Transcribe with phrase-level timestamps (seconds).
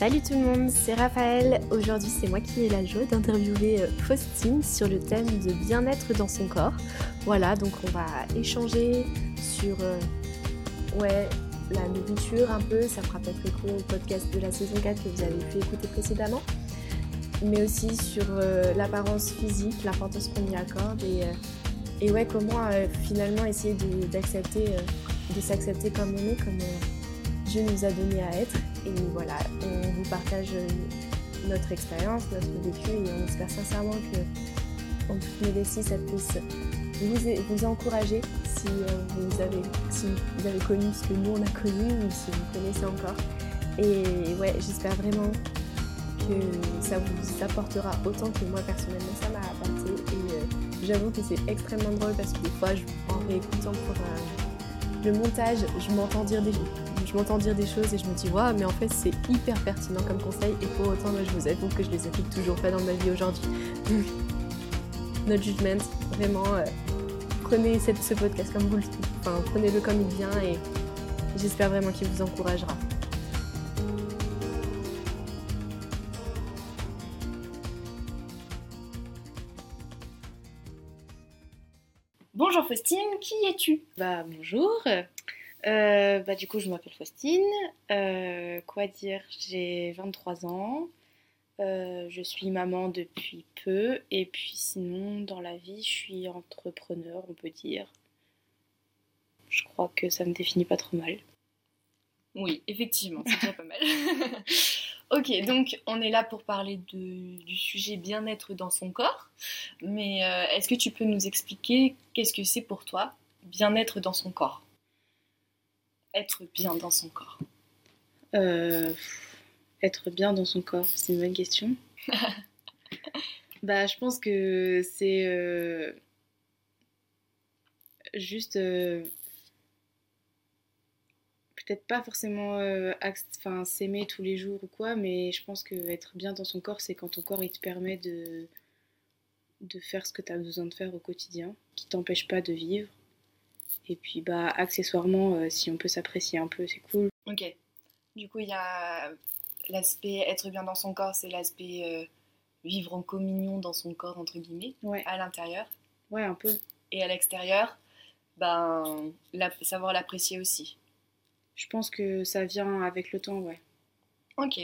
[0.00, 1.60] Salut tout le monde, c'est Raphaël.
[1.70, 6.14] Aujourd'hui, c'est moi qui ai la joie d'interviewer euh, Faustine sur le thème de bien-être
[6.14, 6.72] dans son corps.
[7.26, 9.04] Voilà, donc on va échanger
[9.36, 10.00] sur euh,
[10.98, 11.28] ouais,
[11.70, 12.80] la nourriture un peu.
[12.88, 15.88] Ça fera peut-être écho au podcast de la saison 4 que vous avez pu écouter
[15.88, 16.40] précédemment.
[17.44, 21.26] Mais aussi sur euh, l'apparence physique, l'importance qu'on y accorde et,
[22.00, 22.70] et ouais, comment
[23.02, 23.76] finalement essayer
[24.10, 24.64] d'accepter,
[25.36, 26.58] de, s'accepter comme on est, comme
[27.44, 28.56] Dieu nous a donné à être.
[28.86, 30.52] Et voilà, on vous partage
[31.48, 36.38] notre expérience, notre vécu et on espère sincèrement que, en toute modestie, ça puisse
[37.00, 37.16] vous,
[37.48, 40.06] vous encourager si euh, vous, avez, si
[40.38, 43.16] vous avez connu ce que nous on a connu ou si vous connaissez encore.
[43.78, 45.30] Et ouais, j'espère vraiment
[46.18, 49.92] que ça vous apportera autant que moi personnellement ça m'a apporté.
[50.12, 52.70] Et euh, j'avoue que c'est extrêmement drôle parce que des fois,
[53.08, 56.52] en réécoutant pour euh, le montage, je m'entends dire des,
[57.06, 59.58] je m'entends dire des choses et je me dis waouh mais en fait c'est hyper
[59.64, 62.56] pertinent comme conseil et pour autant moi je vous avoue que je les applique toujours
[62.56, 63.42] pas dans ma vie aujourd'hui.
[65.26, 65.82] Notre judgment,
[66.16, 66.64] vraiment euh,
[67.42, 68.82] prenez cette, ce podcast comme vous le
[69.20, 70.58] enfin prenez-le comme il vient et
[71.36, 72.74] j'espère vraiment qu'il vous encouragera.
[82.34, 83.82] Bonjour Faustine, qui es-tu?
[83.98, 84.82] Bah bonjour,
[85.66, 87.42] euh, bah, du coup, je m'appelle Faustine.
[87.90, 90.88] Euh, quoi dire J'ai 23 ans.
[91.60, 94.00] Euh, je suis maman depuis peu.
[94.10, 97.86] Et puis sinon, dans la vie, je suis entrepreneur, on peut dire.
[99.48, 101.18] Je crois que ça me définit pas trop mal.
[102.36, 103.78] Oui, effectivement, c'est déjà pas mal.
[105.10, 109.28] ok, donc on est là pour parler de, du sujet bien-être dans son corps.
[109.82, 110.20] Mais
[110.54, 114.62] est-ce que tu peux nous expliquer qu'est-ce que c'est pour toi, bien-être dans son corps?
[116.14, 117.38] Être bien dans son corps
[118.34, 118.92] euh,
[119.82, 121.74] Être bien dans son corps, c'est une bonne question.
[123.62, 125.92] bah, je pense que c'est euh,
[128.14, 129.04] juste euh,
[131.56, 132.58] peut-être pas forcément
[133.02, 136.60] enfin s'aimer tous les jours ou quoi, mais je pense que être bien dans son
[136.60, 138.48] corps, c'est quand ton corps il te permet de
[139.60, 142.52] de faire ce que tu as besoin de faire au quotidien, qui t'empêche pas de
[142.52, 142.88] vivre
[143.88, 147.08] et puis, bah, accessoirement, euh, si on peut s'apprécier un peu, c'est cool.
[147.26, 147.56] Ok.
[148.16, 149.10] Du coup, il y a
[149.68, 152.04] l'aspect être bien dans son corps, c'est l'aspect euh,
[152.64, 155.02] vivre en communion dans son corps, entre guillemets, ouais.
[155.06, 155.66] à l'intérieur.
[156.10, 156.52] Ouais, un peu.
[156.92, 157.78] Et à l'extérieur,
[158.36, 159.12] ben,
[159.62, 160.76] savoir l'apprécier aussi.
[161.54, 163.60] Je pense que ça vient avec le temps, ouais.
[164.36, 164.58] Ok.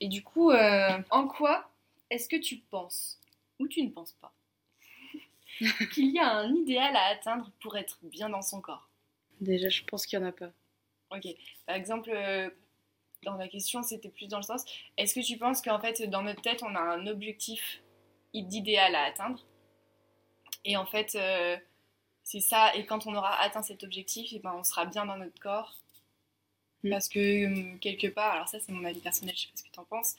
[0.00, 1.70] Et du coup, euh, en quoi
[2.10, 3.20] est-ce que tu penses
[3.58, 4.32] ou tu ne penses pas
[5.92, 8.88] qu'il y a un idéal à atteindre pour être bien dans son corps
[9.40, 10.50] Déjà, je pense qu'il n'y en a pas.
[11.10, 11.26] Ok.
[11.66, 12.50] Par exemple, euh,
[13.24, 14.64] dans la question, c'était plus dans le sens
[14.96, 17.82] est-ce que tu penses qu'en fait, dans notre tête, on a un objectif
[18.34, 19.44] d'idéal à atteindre?
[20.64, 21.56] Et en fait, euh,
[22.22, 22.74] c'est ça.
[22.76, 25.40] Et quand on aura atteint cet objectif, et eh ben, on sera bien dans notre
[25.40, 25.74] corps.
[26.84, 26.90] Mm.
[26.90, 29.64] Parce que hum, quelque part, alors ça, c'est mon avis personnel, je sais pas ce
[29.64, 30.16] que tu en penses.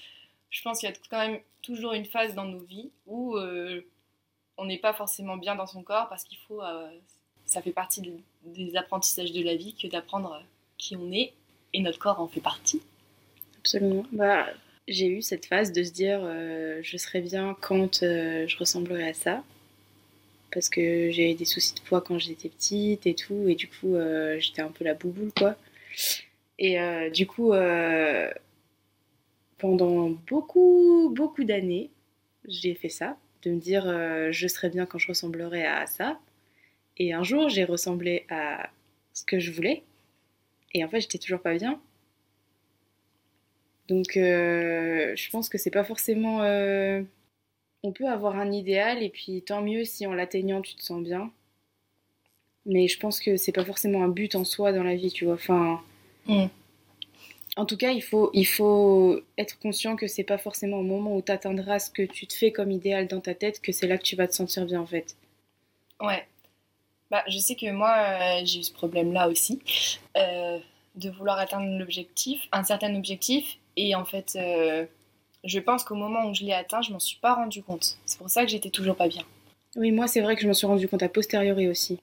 [0.50, 3.86] Je pense qu'il y a quand même toujours une phase dans nos vies où euh,
[4.58, 6.62] on n'est pas forcément bien dans son corps parce qu'il faut.
[6.62, 6.90] Euh,
[7.46, 8.02] ça fait partie
[8.46, 10.42] des apprentissages de la vie que d'apprendre
[10.78, 11.34] qui on est
[11.74, 12.82] et notre corps en fait partie.
[13.60, 14.06] Absolument.
[14.12, 14.48] Bah,
[14.88, 19.10] j'ai eu cette phase de se dire euh, je serais bien quand euh, je ressemblerai
[19.10, 19.44] à ça.
[20.54, 23.70] Parce que j'ai eu des soucis de poids quand j'étais petite et tout, et du
[23.70, 23.96] coup
[24.38, 25.56] j'étais un peu la bouboule quoi.
[26.60, 26.78] Et
[27.12, 27.54] du coup,
[29.58, 31.90] pendant beaucoup, beaucoup d'années,
[32.50, 36.20] j'ai fait ça de me dire euh, je serais bien quand je ressemblerais à ça.
[36.98, 38.70] Et un jour, j'ai ressemblé à
[39.14, 39.84] ce que je voulais.
[40.74, 41.80] Et en fait, j'étais toujours pas bien.
[43.88, 46.44] Donc, euh, je pense que c'est pas forcément.
[46.44, 47.02] Euh,
[47.84, 51.02] on peut avoir un idéal, et puis tant mieux si en l'atteignant, tu te sens
[51.04, 51.32] bien.
[52.66, 55.26] Mais je pense que c'est pas forcément un but en soi dans la vie, tu
[55.26, 55.34] vois.
[55.34, 55.82] Enfin.
[56.28, 56.46] Mm.
[57.58, 61.16] En tout cas, il faut, il faut être conscient que c'est pas forcément au moment
[61.16, 63.88] où tu atteindras ce que tu te fais comme idéal dans ta tête que c'est
[63.88, 65.18] là que tu vas te sentir bien en fait.
[66.00, 66.26] Ouais.
[67.10, 69.60] Bah, je sais que moi, euh, j'ai eu ce problème-là aussi,
[70.18, 70.60] euh,
[70.96, 74.86] de vouloir atteindre l'objectif, un certain objectif, et en fait, euh,
[75.44, 77.98] je pense qu'au moment où je l'ai atteint, je m'en suis pas rendu compte.
[78.06, 79.24] C'est pour ça que j'étais toujours pas bien.
[79.76, 82.00] Oui, moi, c'est vrai que je m'en suis rendu compte a posteriori aussi.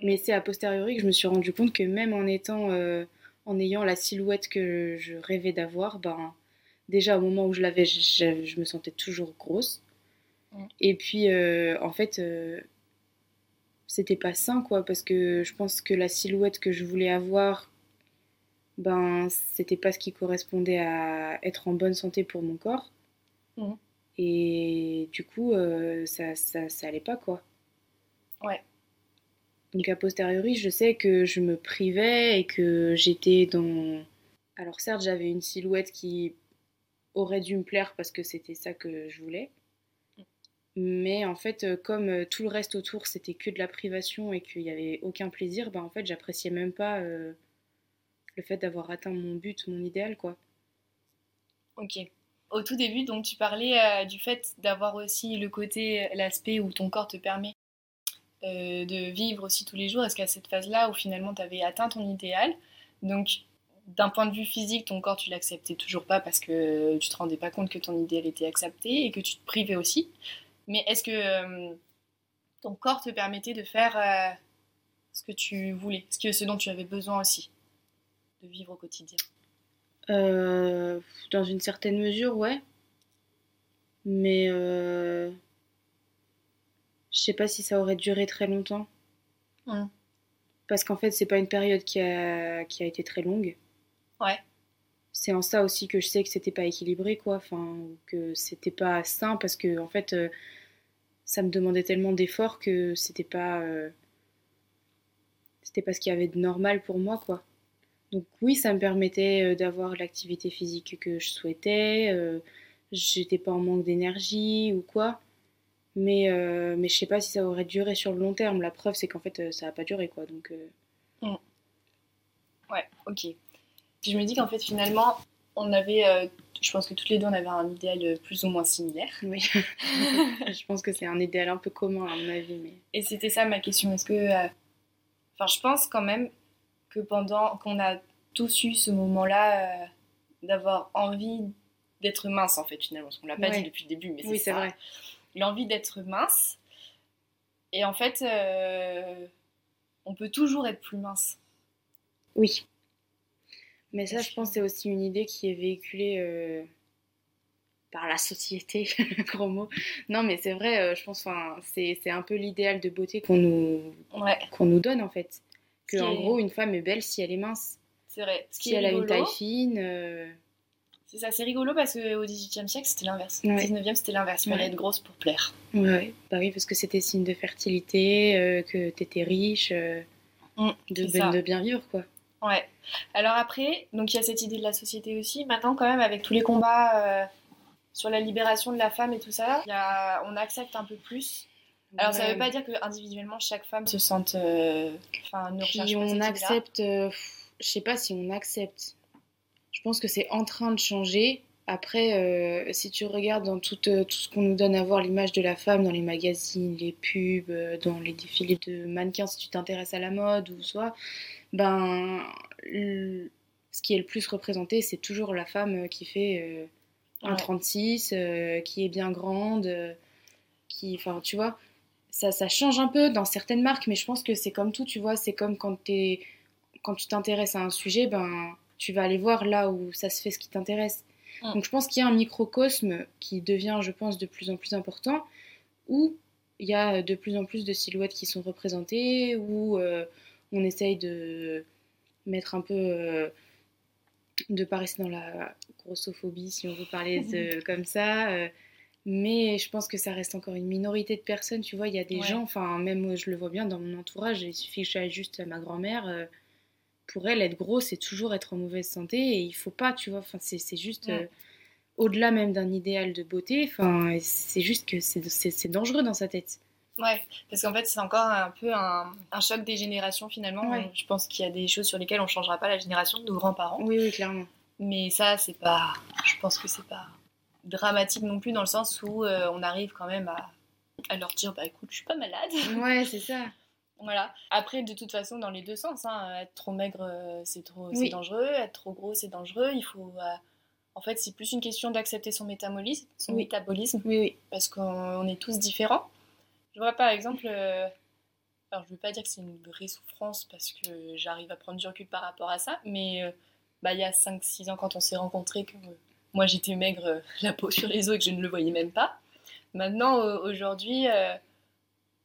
[0.00, 2.68] Mais c'est a posteriori que je me suis rendu compte que même en étant
[3.48, 6.34] en ayant la silhouette que je rêvais d'avoir, ben,
[6.88, 9.82] déjà au moment où je l'avais, je, me sentais toujours grosse.
[10.80, 12.60] Et puis, euh, en fait, euh,
[13.86, 17.70] c'était pas sain, quoi, parce que je pense que la silhouette que je voulais avoir
[18.78, 22.90] ben c'était pas ce qui correspondait à être en bonne santé pour mon corps.
[23.56, 23.76] Mhm.
[24.18, 27.42] Et du coup, euh, ça, ça, ça allait pas quoi.
[28.42, 28.62] Ouais.
[29.72, 34.04] Donc a posteriori, je sais que je me privais et que j'étais dans.
[34.56, 36.34] Alors certes, j'avais une silhouette qui
[37.14, 39.50] aurait dû me plaire parce que c'était ça que je voulais.
[40.76, 44.32] Mais en fait, euh, comme euh, tout le reste autour, c'était que de la privation
[44.32, 47.32] et qu'il n'y avait aucun plaisir, ben en fait, j'appréciais même pas euh,
[48.36, 50.36] le fait d'avoir atteint mon but, mon idéal, quoi.
[51.76, 51.98] Ok.
[52.50, 56.88] Au tout début, donc tu parlais du fait d'avoir aussi le côté, l'aspect où ton
[56.88, 57.54] corps te permet
[58.44, 60.04] euh, de vivre aussi tous les jours.
[60.04, 62.54] Est-ce qu'à cette phase-là où finalement tu avais atteint ton idéal,
[63.02, 63.40] donc
[63.88, 67.16] d'un point de vue physique, ton corps tu l'acceptais toujours pas parce que tu te
[67.16, 70.08] rendais pas compte que ton idéal était accepté et que tu te privais aussi.
[70.68, 71.74] Mais est-ce que euh,
[72.62, 74.32] ton corps te permettait de faire euh,
[75.12, 77.50] ce que tu voulais, ce, que, dont tu avais besoin aussi
[78.42, 79.18] de vivre au quotidien?
[80.08, 82.62] Dans une certaine mesure, ouais.
[84.04, 84.48] Mais
[87.18, 88.88] je sais pas si ça aurait duré très longtemps.
[90.68, 93.56] Parce qu'en fait, c'est pas une période qui a, qui a été très longue.
[94.20, 94.38] Ouais.
[95.12, 97.36] C'est en ça aussi que je sais que c'était pas équilibré, quoi.
[97.36, 97.76] Enfin,
[98.06, 100.28] que c'était pas sain parce que, en fait, euh,
[101.24, 103.60] ça me demandait tellement d'efforts que c'était pas.
[103.62, 103.90] euh,
[105.62, 107.42] c'était pas ce qu'il y avait de normal pour moi, quoi.
[108.12, 112.10] Donc, oui, ça me permettait euh, d'avoir l'activité physique que je souhaitais.
[112.12, 112.40] euh,
[112.92, 115.20] J'étais pas en manque d'énergie ou quoi.
[116.00, 118.62] Mais, euh, mais je sais pas si ça aurait duré sur le long terme.
[118.62, 120.26] La preuve, c'est qu'en fait, euh, ça a pas duré, quoi.
[120.26, 120.52] Donc.
[120.52, 121.28] euh,
[122.70, 123.26] Ouais, ok.
[124.02, 125.16] Puis je me dis qu'en fait, finalement,
[125.56, 126.26] on avait, euh,
[126.60, 129.08] je pense que toutes les deux, on avait un idéal plus ou moins similaire.
[129.22, 129.40] Oui,
[129.90, 133.30] je pense que c'est un idéal un peu commun à mon avis, mais Et c'était
[133.30, 133.92] ça ma question.
[133.94, 134.28] Est-ce que.
[135.34, 136.30] Enfin, je pense quand même
[136.90, 137.96] que pendant qu'on a
[138.34, 139.88] tous eu ce moment-là
[140.42, 141.40] d'avoir envie
[142.02, 143.08] d'être mince, en fait, finalement.
[143.08, 143.62] Parce qu'on l'a pas Ouais.
[143.62, 144.74] dit depuis le début, mais c'est oui, c'est vrai.
[145.34, 146.58] L'envie d'être mince.
[147.72, 149.26] Et en fait, euh,
[150.04, 151.38] on peut toujours être plus mince.
[152.34, 152.66] Oui.
[153.92, 156.62] Mais ça, je pense, c'est aussi une idée qui est véhiculée euh,
[157.90, 158.88] par la société,
[159.28, 159.68] gros mot.
[160.08, 163.20] Non, mais c'est vrai, euh, je pense, enfin, c'est c'est un peu l'idéal de beauté
[163.22, 165.42] qu'on nous, Ouais, qu'on nous donne, en fait.
[165.86, 167.78] Que, en est- gros, une femme est belle si elle est mince.
[168.08, 168.46] c'est vrai.
[168.50, 169.78] Ce Si elle a une taille fine.
[171.10, 173.40] C'est ça, c'est rigolo parce qu'au XVIIIe siècle, c'était l'inverse.
[173.42, 173.56] Au Ouais.
[173.56, 174.44] 19e, c'était l'inverse.
[174.44, 174.68] Il fallait Ouais.
[174.68, 175.54] être grosse pour plaire.
[175.72, 176.12] Ouais.
[176.30, 180.02] Bah oui, parce que c'était signe de fertilité, euh, que t'étais riche, euh,
[180.58, 181.30] Mm, de, ça.
[181.30, 182.02] de bien vivre, quoi.
[182.42, 182.68] Ouais.
[183.14, 185.46] Alors après, donc il y a cette idée de la société aussi.
[185.46, 187.24] Maintenant, quand même, avec tous les combats euh,
[187.94, 190.84] sur la libération de la femme et tout ça, il y a- on accepte un
[190.84, 191.46] peu plus.
[191.96, 192.32] Alors ça Ouais.
[192.32, 196.20] veut pas dire que individuellement chaque femme se sente, enfin, ne recherche Puis pas on
[196.20, 197.10] accepte, je
[197.60, 198.94] sais pas si on accepte.
[199.78, 201.40] Je pense que c'est en train de changer.
[201.68, 205.00] Après, euh, si tu regardes dans tout, euh, tout ce qu'on nous donne à voir,
[205.02, 209.28] l'image de la femme dans les magazines, les pubs, euh, dans les défilés de mannequins,
[209.28, 210.96] si tu t'intéresses à la mode ou soit,
[211.52, 212.24] ben,
[212.64, 213.30] le-
[213.70, 216.68] ce qui est le plus représenté, c'est toujours la femme qui fait
[217.22, 217.30] Ouais.
[217.30, 219.96] 1,36, euh, qui est bien grande,
[220.68, 221.56] qui, enfin, tu vois,
[222.10, 224.84] ça, ça change un peu dans certaines marques, mais je pense que c'est comme tout,
[224.84, 226.18] tu vois, c'est comme quand tu
[227.08, 230.38] t'intéresses à un sujet, ben, tu vas aller voir là où ça se fait ce
[230.38, 231.04] qui t'intéresse.
[231.42, 231.52] Mm.
[231.54, 234.56] Donc je pense qu'il y a un microcosme qui devient, je pense, de plus en
[234.56, 235.24] plus important,
[235.88, 236.14] où
[236.60, 240.04] il y a de plus en plus de silhouettes qui sont représentées, où euh,
[240.52, 241.64] on essaye de
[242.26, 242.74] mettre un peu...
[242.74, 243.28] euh,
[244.50, 245.54] de pas rester dans la
[245.84, 248.30] grossophobie, si on veut parler de, comme ça.
[248.30, 248.48] euh,
[249.06, 251.62] mais je pense que ça reste encore une minorité de personnes.
[251.62, 252.26] Tu vois, il y a des Ouais.
[252.26, 255.10] gens, enfin, même moi, je le vois bien dans mon entourage, il suffit que j'aille
[255.10, 256.06] juste à ma grand-mère.
[256.06, 256.26] euh,
[257.12, 260.10] pour elle, être gros, c'est toujours être en mauvaise santé et il faut pas, tu
[260.10, 260.20] vois.
[260.20, 261.06] Enfin, c'est c'est juste.
[261.08, 261.22] Ouais.
[261.24, 261.26] euh,
[261.96, 266.14] au-delà même d'un idéal de beauté, enfin, c'est juste que c'est- c'est c'est dangereux dans
[266.14, 266.60] sa tête.
[266.96, 270.70] Ouais, parce qu'en fait, c'est encore un peu un, un choc des générations finalement.
[270.70, 270.90] Ouais.
[270.94, 273.24] Je pense qu'il y a des choses sur lesquelles on changera pas la génération de
[273.24, 273.78] nos grands-parents.
[273.82, 274.44] Oui, oui, clairement.
[274.78, 275.92] Mais ça, c'est pas.
[276.24, 277.06] Je pense que c'est pas
[277.64, 280.50] dramatique non plus dans le sens où euh, on arrive quand même à,
[281.08, 282.50] à leur dire bah écoute, je suis pas malade.
[282.76, 283.44] Ouais, c'est ça.
[284.00, 284.32] Voilà.
[284.50, 287.88] Après, de toute façon, dans les deux sens, hein, être trop maigre, euh, c'est trop,
[287.88, 288.10] Oui.
[288.10, 288.44] dangereux.
[288.44, 289.70] Être trop gros, c'est dangereux.
[289.74, 290.12] Il faut.
[290.20, 290.34] euh,
[290.94, 293.44] En fait, c'est plus une question d'accepter son métabolisme, son Oui.
[293.44, 294.36] métabolisme, Oui, oui.
[294.50, 296.08] parce qu'on on est tous différents.
[296.74, 297.46] Je vois par exemple.
[297.46, 297.88] euh,
[298.70, 301.78] Alors, je veux pas dire que c'est une vraie souffrance parce que j'arrive à prendre
[301.78, 303.30] du recul par rapport à ça, mais euh,
[303.82, 305.96] bah, il y a 5-6 ans, quand on s'est rencontrés, que euh,
[306.34, 308.90] moi j'étais maigre, la peau sur les os et que je ne le voyais même
[308.92, 309.16] pas.
[309.74, 311.06] Maintenant, aujourd'hui,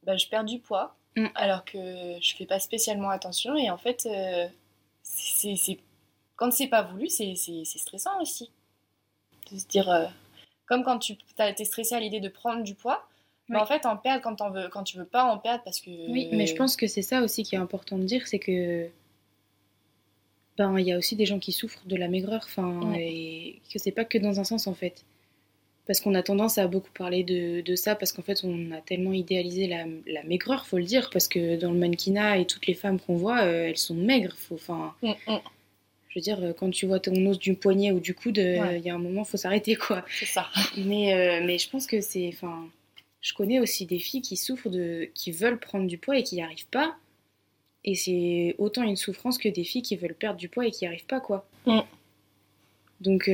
[0.04, 1.28] bah, je perds du poids Mm.
[1.36, 1.78] alors que
[2.22, 4.48] je fais pas spécialement attention et en fait, euh,
[5.04, 5.78] c'est c'est-
[6.36, 8.50] quand c'est pas voulu, c'est stressant aussi.
[9.52, 10.06] De se dire, euh,
[10.66, 13.06] comme quand tu été stressé à l'idée de prendre du poids,
[13.50, 15.80] mais en fait, en perdre quand, en veux, quand tu veux pas en perdre parce
[15.80, 15.90] que.
[15.90, 18.90] Oui, mais je pense que c'est ça aussi qui est important de dire, c'est que.
[20.58, 23.80] Ben, il y a aussi des gens qui souffrent de la maigreur, enfin, et que
[23.80, 25.04] c'est pas que dans un sens en fait.
[25.86, 28.80] Parce qu'on a tendance à beaucoup parler de, de ça, parce qu'en fait, on a
[28.80, 32.68] tellement idéalisé la, la, maigreur, faut le dire, parce que dans le mannequinat et toutes
[32.68, 34.36] les femmes qu'on voit, euh, elles sont maigres.
[34.38, 35.40] Faut, enfin, mm, mm.
[36.08, 38.78] Je veux dire, euh, quand tu vois ton os du poignet ou du coude, euh,
[38.78, 40.06] il y a un moment, faut s'arrêter, quoi.
[40.10, 40.48] C'est ça.
[40.78, 42.30] Mais, mais je pense que c'est.
[42.30, 42.70] Enfin,
[43.20, 45.10] je connais aussi des filles qui souffrent de.
[45.14, 46.96] qui veulent prendre du poids et qui n'y arrivent pas.
[47.84, 50.86] Et c'est autant une souffrance que des filles qui veulent perdre du poids et qui
[50.86, 51.46] n'y arrivent pas, quoi.
[51.66, 51.82] Mm.
[53.02, 53.30] Donc.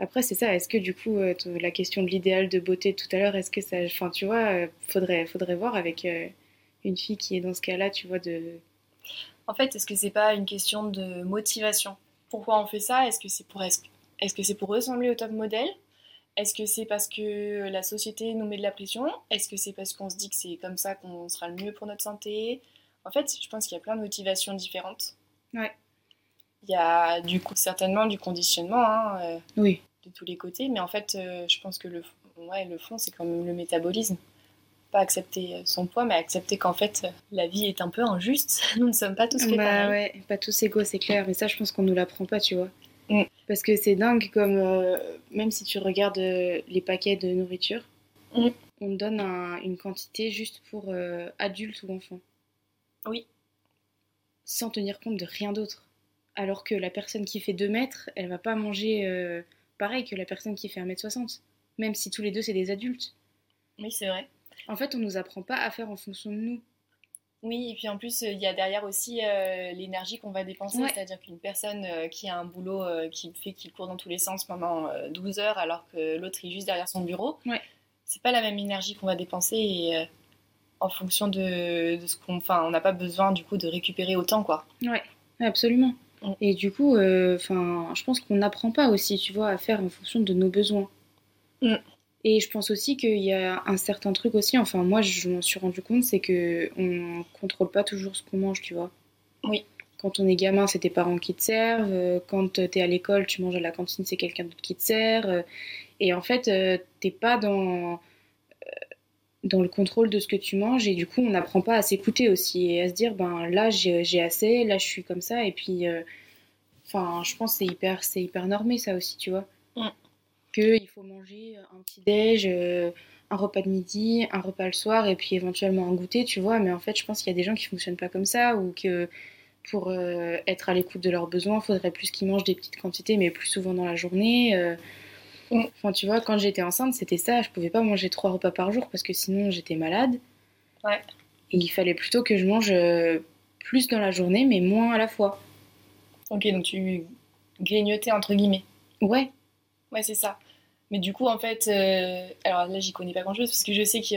[0.00, 0.54] Après, c'est ça.
[0.54, 3.50] Est-ce que du coup, euh, la question de l'idéal de beauté tout à l'heure, est-ce
[3.50, 3.76] que ça.
[3.84, 6.26] Enfin, tu vois, euh, faudrait, faudrait voir avec euh,
[6.84, 8.58] une fille qui est dans ce cas-là, tu vois, de.
[9.46, 11.96] En fait, est-ce que c'est pas une question de motivation?
[12.30, 13.06] Pourquoi on fait ça?
[13.06, 13.68] Est-ce que c'est pour, est
[14.22, 15.68] -ce que c'est pour ressembler au top modèle?
[16.36, 19.04] Est-ce que c'est parce que la société nous met de la pression?
[19.30, 21.72] Est-ce que c'est parce qu'on se dit que c'est comme ça qu'on sera le mieux
[21.72, 22.62] pour notre santé?
[23.04, 25.16] En fait, je pense qu'il y a plein de motivations différentes.
[25.52, 25.72] Ouais.
[26.62, 28.84] Il y a du coup certainement du conditionnement.
[28.86, 30.68] Hein, oui de tous les côtés.
[30.68, 32.02] Mais en fait, euh, je pense que le,
[32.36, 34.16] ouais, le fond, c'est quand même le métabolisme.
[34.90, 38.02] Pas accepter euh, son poids, mais accepter qu'en fait, euh, la vie est un peu
[38.02, 38.62] injuste.
[38.76, 41.24] Nous ne sommes pas tous faits bah, ouais, pas tous égaux, c'est clair.
[41.26, 42.68] Mais ça, je pense qu'on nous l'apprend pas, tu vois.
[43.08, 43.24] Mm.
[43.46, 44.60] Parce que c'est dingue, comme
[45.30, 47.82] même si tu regardes les paquets de nourriture,
[48.34, 48.48] mm.
[48.80, 49.20] on donne
[49.62, 50.92] une quantité juste pour
[51.38, 52.20] adultes ou enfants.
[53.06, 53.26] Oui.
[54.44, 55.84] Sans tenir compte de rien d'autre.
[56.36, 59.42] Alors que la personne qui fait 2 mètres, elle va pas manger
[59.80, 61.40] pareil que la personne qui fait 1m60,
[61.78, 63.14] même si tous les deux c'est des adultes.
[63.78, 64.28] Oui, c'est vrai.
[64.68, 66.60] En fait, on nous apprend pas à faire en fonction de nous.
[67.42, 70.86] Oui, et puis en plus, il y a derrière aussi euh, l'énergie qu'on va dépenser.
[70.92, 74.10] C'est-à-dire qu'une personne euh, qui a un boulot euh, qui fait qu'il court dans tous
[74.10, 77.62] les sens pendant 12 heures alors que l'autre est juste derrière son bureau, ouais.
[78.04, 80.06] c'est pas la même énergie qu'on va dépenser et
[80.80, 82.36] en fonction de, de ce qu'on.
[82.36, 84.66] Enfin, on n'a pas besoin du coup de récupérer autant, quoi.
[84.82, 85.02] Ouais,
[85.40, 85.94] absolument.
[86.40, 89.82] Et du coup, euh, enfin, je pense qu'on n'apprend pas aussi, tu vois, à faire
[89.82, 90.88] en fonction de nos besoins.
[91.62, 91.76] Mm.
[92.24, 95.40] Et je pense aussi qu'il y a un certain truc aussi, enfin moi je m'en
[95.40, 98.90] suis rendu compte, c'est que on contrôle pas toujours ce qu'on mange, tu vois.
[99.44, 99.64] Oui.
[99.96, 101.90] Quand on est gamin, c'est tes parents qui te servent.
[101.90, 104.74] Euh, quand tu es à l'école, tu manges à la cantine, c'est quelqu'un d'autre qui
[104.74, 105.28] te sert.
[105.28, 105.42] Euh,
[105.98, 106.50] et en fait,
[107.00, 108.00] t'es pas dans
[109.44, 111.82] dans le contrôle de ce que tu manges et du coup on n'apprend pas à
[111.82, 115.44] s'écouter aussi et à se dire ben là j'ai assez là je suis comme ça
[115.44, 116.02] et puis euh,
[116.86, 119.88] enfin je pense c'est hyper c'est hyper normé ça aussi tu vois mm.
[120.52, 122.90] que il faut manger un petit déj euh,
[123.30, 126.58] un repas de midi un repas le soir et puis éventuellement un goûter tu vois
[126.58, 128.56] mais en fait je pense qu'il y a des gens qui fonctionnent pas comme ça
[128.56, 129.08] ou que
[129.70, 133.16] pour euh, être à l'écoute de leurs besoins faudrait plus qu'ils mangent des petites quantités
[133.16, 134.76] mais plus souvent dans la journée
[135.50, 137.42] Enfin, tu vois, quand j'étais enceinte, c'était ça.
[137.42, 140.18] Je pouvais pas manger trois repas par jour parce que sinon j'étais malade.
[140.84, 141.00] Ouais.
[141.50, 143.18] Et il fallait plutôt que je mange euh,
[143.58, 145.40] plus dans la journée, mais moins à la fois.
[146.30, 147.04] Ok, donc tu
[147.60, 148.64] grignotais entre guillemets.
[149.00, 149.30] Ouais.
[149.90, 150.38] Ouais, c'est ça.
[150.90, 153.72] Mais du coup, en fait, euh, alors là, j'y connais pas grand chose parce que
[153.72, 154.14] je sais que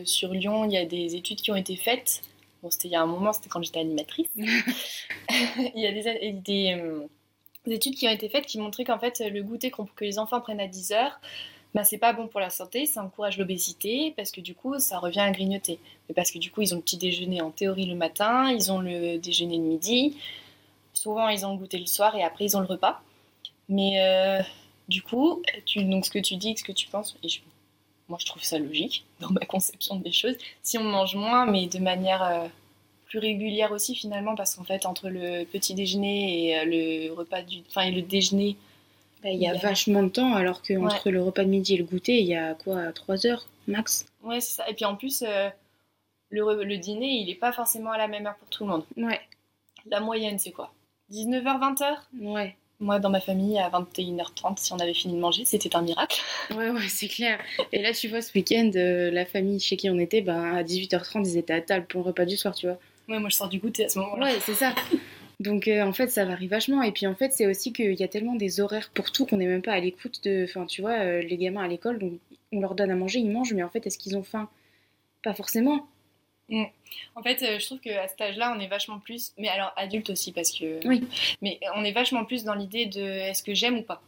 [0.00, 2.22] euh, sur Lyon, il y a des études qui ont été faites.
[2.62, 4.28] Bon, c'était il y a un moment, c'était quand j'étais animatrice.
[4.36, 6.80] il y a des, des,
[7.66, 10.40] des études qui ont été faites qui montraient qu'en fait, le goûter que les enfants
[10.40, 11.20] prennent à 10 heures,
[11.74, 14.98] bah, c'est pas bon pour la santé, ça encourage l'obésité, parce que du coup, ça
[14.98, 15.78] revient à grignoter.
[16.08, 18.70] Mais parce que du coup, ils ont le petit déjeuner en théorie le matin, ils
[18.70, 20.16] ont le déjeuner le midi,
[20.92, 23.00] souvent ils ont le goûter le soir et après ils ont le repas.
[23.68, 24.42] Mais euh,
[24.88, 25.42] du coup,
[25.76, 27.16] donc ce que tu dis, ce que tu penses,
[28.08, 30.36] moi je trouve ça logique dans ma conception des choses.
[30.62, 32.48] Si on mange moins, mais de manière euh,
[33.18, 37.58] régulière aussi finalement parce qu'en fait entre le petit déjeuner et euh, le repas du
[37.68, 38.56] enfin et le déjeuner
[39.22, 41.78] bah, il y a vachement de temps alors que entre le repas de midi et
[41.78, 44.06] le goûter il y a quoi 3 heures max?
[44.22, 44.68] Ouais c'est ça.
[44.68, 45.48] Et puis en plus euh,
[46.30, 48.84] le, le, dîner il est pas forcément à la même heure pour tout le monde.
[48.96, 49.20] Ouais.
[49.86, 50.72] La moyenne c'est quoi?
[51.10, 52.56] 19h 20h ouais.
[52.80, 56.20] Moi, dans ma famille, à 21h30, si on avait fini de manger, c'était un miracle.
[56.50, 57.38] Ouais, ouais, c'est clair.
[57.70, 60.64] Et là, tu vois, ce week-end, euh, la famille chez qui on était, ben, à
[60.64, 62.78] 18h30, ils étaient à table pour le repas du soir, tu vois.
[63.08, 64.26] Ouais, moi je sors du goûter à ce moment-là.
[64.26, 64.74] Ouais, c'est ça.
[65.40, 66.82] Donc euh, en fait, ça varie vachement.
[66.82, 69.38] Et puis en fait, c'est aussi qu'il y a tellement des horaires pour tout qu'on
[69.38, 70.44] n'est même pas à l'écoute de.
[70.48, 72.12] Enfin, tu vois, euh, les gamins à l'école, donc
[72.52, 74.48] on leur donne à manger, ils mangent, mais en fait, est-ce qu'ils ont faim?
[75.22, 75.88] Pas forcément.
[76.48, 76.64] Mm.
[77.16, 79.32] En fait, euh, je trouve qu'à cet âge-là, on est vachement plus.
[79.36, 80.86] Mais alors, adulte aussi, parce que.
[80.86, 81.04] Oui.
[81.40, 84.00] Mais on est vachement plus dans l'idée de est-ce que j'aime ou pas?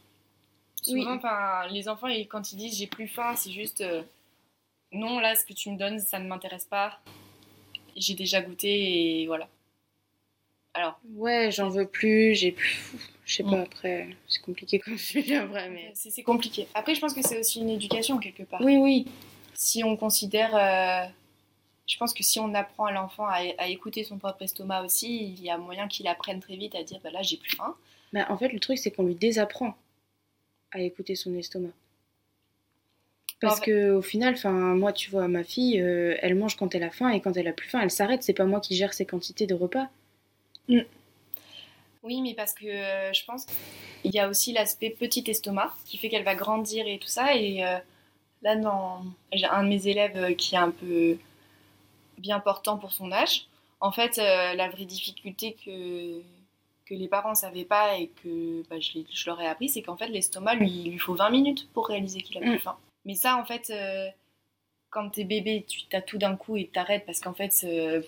[0.82, 1.72] Souvent, oui.
[1.72, 3.82] les enfants, quand ils disent j'ai plus faim, c'est juste
[4.92, 7.00] non, là, ce que tu me donnes, ça ne m'intéresse pas
[7.96, 9.48] j'ai déjà goûté et voilà.
[10.74, 12.92] Alors, Ouais, j'en veux plus, j'ai plus.
[13.24, 13.50] Je sais Mm.
[13.50, 15.90] pas, après, c'est compliqué comme sujet après, mais.
[15.94, 16.66] c'est c'est compliqué.
[16.74, 18.60] Après, je pense que c'est aussi une éducation quelque part.
[18.60, 19.06] Oui, oui.
[19.54, 20.54] Si on considère.
[20.56, 21.06] euh,
[21.86, 25.26] je pense que si on apprend à l'enfant à, à écouter son propre estomac aussi,
[25.28, 27.76] il y a moyen qu'il apprenne très vite à dire bah là, j'ai plus faim.
[28.12, 29.76] Bah, en fait, le truc, c'est qu'on lui désapprend
[30.72, 31.70] à écouter son estomac.
[33.40, 36.74] Parce fait- que au final, enfin, moi, tu vois, ma fille, euh, elle mange quand
[36.74, 38.22] elle a faim et quand elle a plus faim, elle s'arrête.
[38.22, 39.88] C'est pas moi qui gère ses quantités de repas.
[42.02, 43.46] Oui, mais parce que euh, je pense
[44.02, 47.34] qu'il y a aussi l'aspect petit estomac qui fait qu'elle va grandir et tout ça.
[47.36, 47.78] Et euh,
[48.42, 49.04] là, dans...
[49.32, 51.18] j'ai un de mes élèves qui est un peu
[52.18, 53.46] bien portant pour son âge.
[53.80, 56.20] En fait, la vraie difficulté que,
[56.86, 59.82] que les parents ne savaient pas et que bah, je, je leur ai appris, c'est
[59.82, 62.58] qu'en fait, l'estomac, lui, il lui faut 20 minutes pour réaliser qu'il a plus Mm.
[62.58, 62.76] faim.
[63.04, 64.08] Mais ça, en fait, euh,
[64.90, 68.00] quand t'es bébé, tu t'as tout d'un coup et t'arrêtes parce qu'en fait, euh,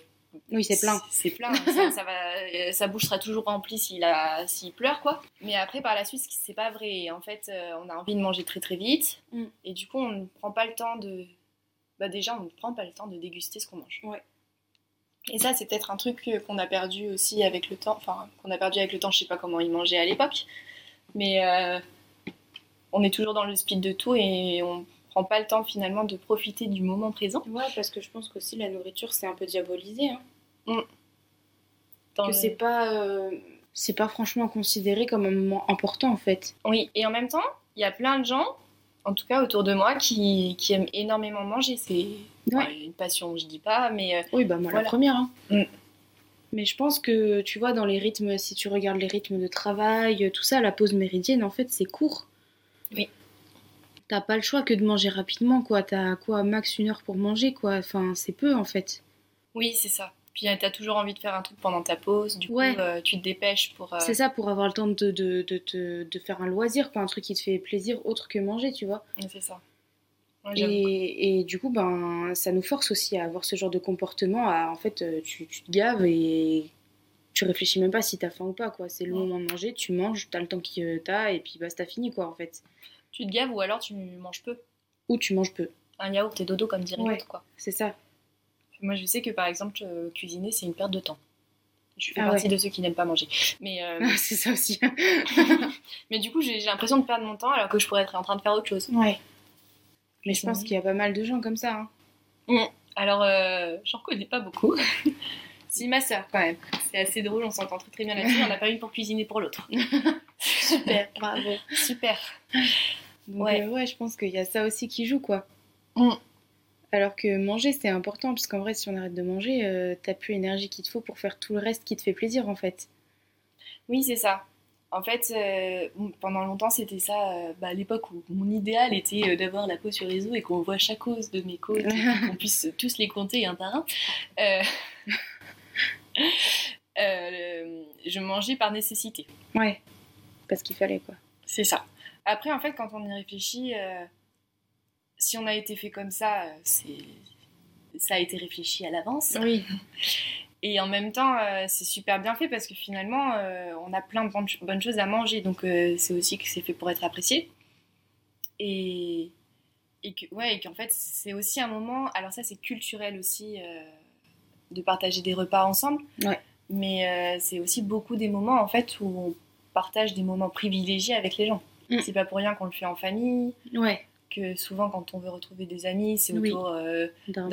[0.51, 0.99] Oui, c'est plein.
[1.11, 1.53] c'est plein.
[1.65, 5.21] ça, ça va, euh, sa bouche sera toujours remplie s'il a, s'il pleure, quoi.
[5.41, 7.11] Mais après, par la suite, c'est pas vrai.
[7.11, 9.21] En fait, euh, on a envie de manger très très vite.
[9.31, 9.45] Mm.
[9.65, 11.25] Et du coup, on ne prend pas le temps de.
[11.99, 13.99] Bah, déjà, on ne prend pas le temps de déguster ce qu'on mange.
[14.03, 14.23] Ouais.
[15.33, 17.97] Et ça, c'est peut-être un truc qu'on a perdu aussi avec le temps.
[17.97, 19.11] Enfin, qu'on a perdu avec le temps.
[19.11, 20.45] Je sais pas comment ils mangeaient à l'époque.
[21.15, 21.79] Mais euh,
[22.93, 26.03] on est toujours dans le speed de tout et on prend pas le temps finalement
[26.03, 27.43] de profiter du moment présent.
[27.49, 30.09] Ouais, parce que je pense qu'aussi la nourriture, c'est un peu diabolisé.
[30.67, 30.83] Hein.
[32.15, 32.93] Dans Que le- c'est pas.
[32.93, 33.31] euh,
[33.73, 36.55] C'est pas franchement considéré comme un moment important en fait.
[36.65, 37.43] Oui, et en même temps,
[37.75, 38.43] il y a plein de gens,
[39.05, 41.77] en tout cas autour de moi, qui, qui aiment énormément manger.
[41.77, 41.93] C'est
[42.51, 42.63] Ouais.
[42.63, 44.83] enfin, une passion, je dis pas, mais euh, Oui, bah moi Voilà.
[44.83, 45.15] la première.
[45.15, 45.29] Hein.
[45.51, 45.63] Mm.
[46.53, 49.47] Mais je pense que, tu vois, dans les rythmes, si tu regardes les rythmes de
[49.47, 52.25] travail, tout ça, la pause méridienne, en fait, c'est court.
[52.95, 53.09] Oui.
[54.07, 55.83] T'as pas le choix que de manger rapidement, quoi.
[55.83, 57.75] T'as quoi, max une heure pour manger, quoi.
[57.75, 59.03] Enfin, c'est peu, en fait.
[59.55, 60.13] oui, c'est ça.
[60.33, 62.75] Puis euh, t'as toujours envie de faire un truc pendant ta pause, du coup, Ouais.
[62.77, 63.91] euh, tu te dépêches pour.
[63.93, 67.01] euh, C'est ça, pour avoir le temps de, de, de, de- faire un loisir, quoi.
[67.01, 69.03] Un truc qui te fait plaisir autre que manger, tu vois.
[69.31, 69.59] C'est ça.
[70.45, 70.53] Ouais.
[70.59, 74.47] Et, et du coup, ben, ça nous force aussi à avoir ce genre de comportement.
[74.47, 76.69] À, en fait, tu, tu te gaves et
[77.37, 78.89] tu réfléchis même pas si t'as faim ou pas, quoi.
[78.89, 79.19] C'est le Ouais.
[79.19, 82.11] moment de manger, tu manges, t'as le temps que t'as, et puis bah, t'as fini,
[82.13, 82.63] quoi, en fait.
[83.11, 84.57] Tu te gaves ou alors tu manges peu.
[85.09, 85.69] Ou tu manges peu.
[85.99, 87.13] Un yaourt et dodo, comme dirait Ouais.
[87.13, 87.43] l'autre, quoi.
[87.55, 87.95] C'est ça.
[88.81, 91.17] Moi, je sais que par exemple, euh, cuisiner, c'est une perte de temps.
[91.97, 92.49] Je fais Ah partie ouais.
[92.49, 93.27] de ceux qui n'aiment pas manger.
[93.59, 94.79] Mais, euh, c'est ça aussi.
[96.11, 98.21] mais du coup, j'ai l'impression de perdre mon temps alors que je pourrais être en
[98.23, 98.87] train de faire autre chose.
[98.91, 99.19] ouais.
[100.25, 101.87] Mais je pense qu'il y a pas mal de gens comme ça.
[102.49, 102.67] hein.
[102.95, 104.75] Alors, euh, j'en connais pas beaucoup.
[105.77, 106.55] si, ma soeur, quand même.
[106.91, 108.41] C'est assez drôle, on s'entend très très bien là-dessus.
[108.43, 109.69] On n'a pas une pour cuisiner pour l'autre.
[110.39, 111.49] Super, bravo.
[111.71, 112.17] Super.
[113.27, 113.61] Donc, Ouais.
[113.61, 113.67] ouais.
[113.67, 115.45] ouais, je pense qu'il y a ça aussi qui joue, quoi.
[115.95, 116.11] Mm.
[116.93, 120.13] Alors que manger, c'est important, parce qu'en vrai, si on arrête de manger, euh, t'as
[120.13, 122.55] plus l'énergie qu'il te faut pour faire tout le reste qui te fait plaisir, en
[122.55, 122.87] fait.
[123.89, 124.43] Oui, c'est ça.
[124.89, 125.89] En fait, euh,
[126.21, 127.31] pendant longtemps, c'était ça.
[127.33, 130.33] euh, bah, à l'époque où mon idéal était euh, d'avoir la peau sur les os
[130.33, 131.83] et qu'on voit chaque os de mes côtes,
[132.29, 133.85] qu'on puisse tous les compter un par un.
[136.99, 139.27] Euh, je mangeais par nécessité.
[139.53, 139.79] Ouais.
[140.49, 141.13] Parce qu'il fallait, quoi.
[141.45, 141.85] C'est ça.
[142.25, 144.03] Après, en fait, quand on y réfléchit, euh,
[145.15, 147.05] si on a été fait comme ça, euh, c'est
[147.99, 149.37] ça a été réfléchi à l'avance.
[149.39, 149.63] Oui.
[150.63, 154.01] Et en même temps, euh, c'est super bien fait parce que finalement, euh, on a
[154.01, 154.31] plein de
[154.65, 155.41] bonnes, choses à manger.
[155.41, 157.51] Donc, euh, c'est aussi que c'est fait pour être apprécié.
[158.57, 159.29] Et,
[160.01, 162.07] et que, ouais, et qu'en fait, c'est aussi un moment.
[162.15, 163.59] Alors, ça, c'est culturel aussi
[164.71, 166.01] de partager des repas ensemble.
[166.23, 166.39] Ouais.
[166.69, 169.33] Mais euh, c'est aussi beaucoup des moments, en fait, où on
[169.73, 171.61] partage des moments privilégiés avec les gens.
[171.89, 171.99] Mm.
[172.03, 173.53] C'est pas pour rien qu'on le fait en famille.
[173.73, 174.01] Ouais.
[174.29, 176.51] Que souvent, quand on veut retrouver des amis, c'est Oui.
[176.51, 177.47] autour euh, D'un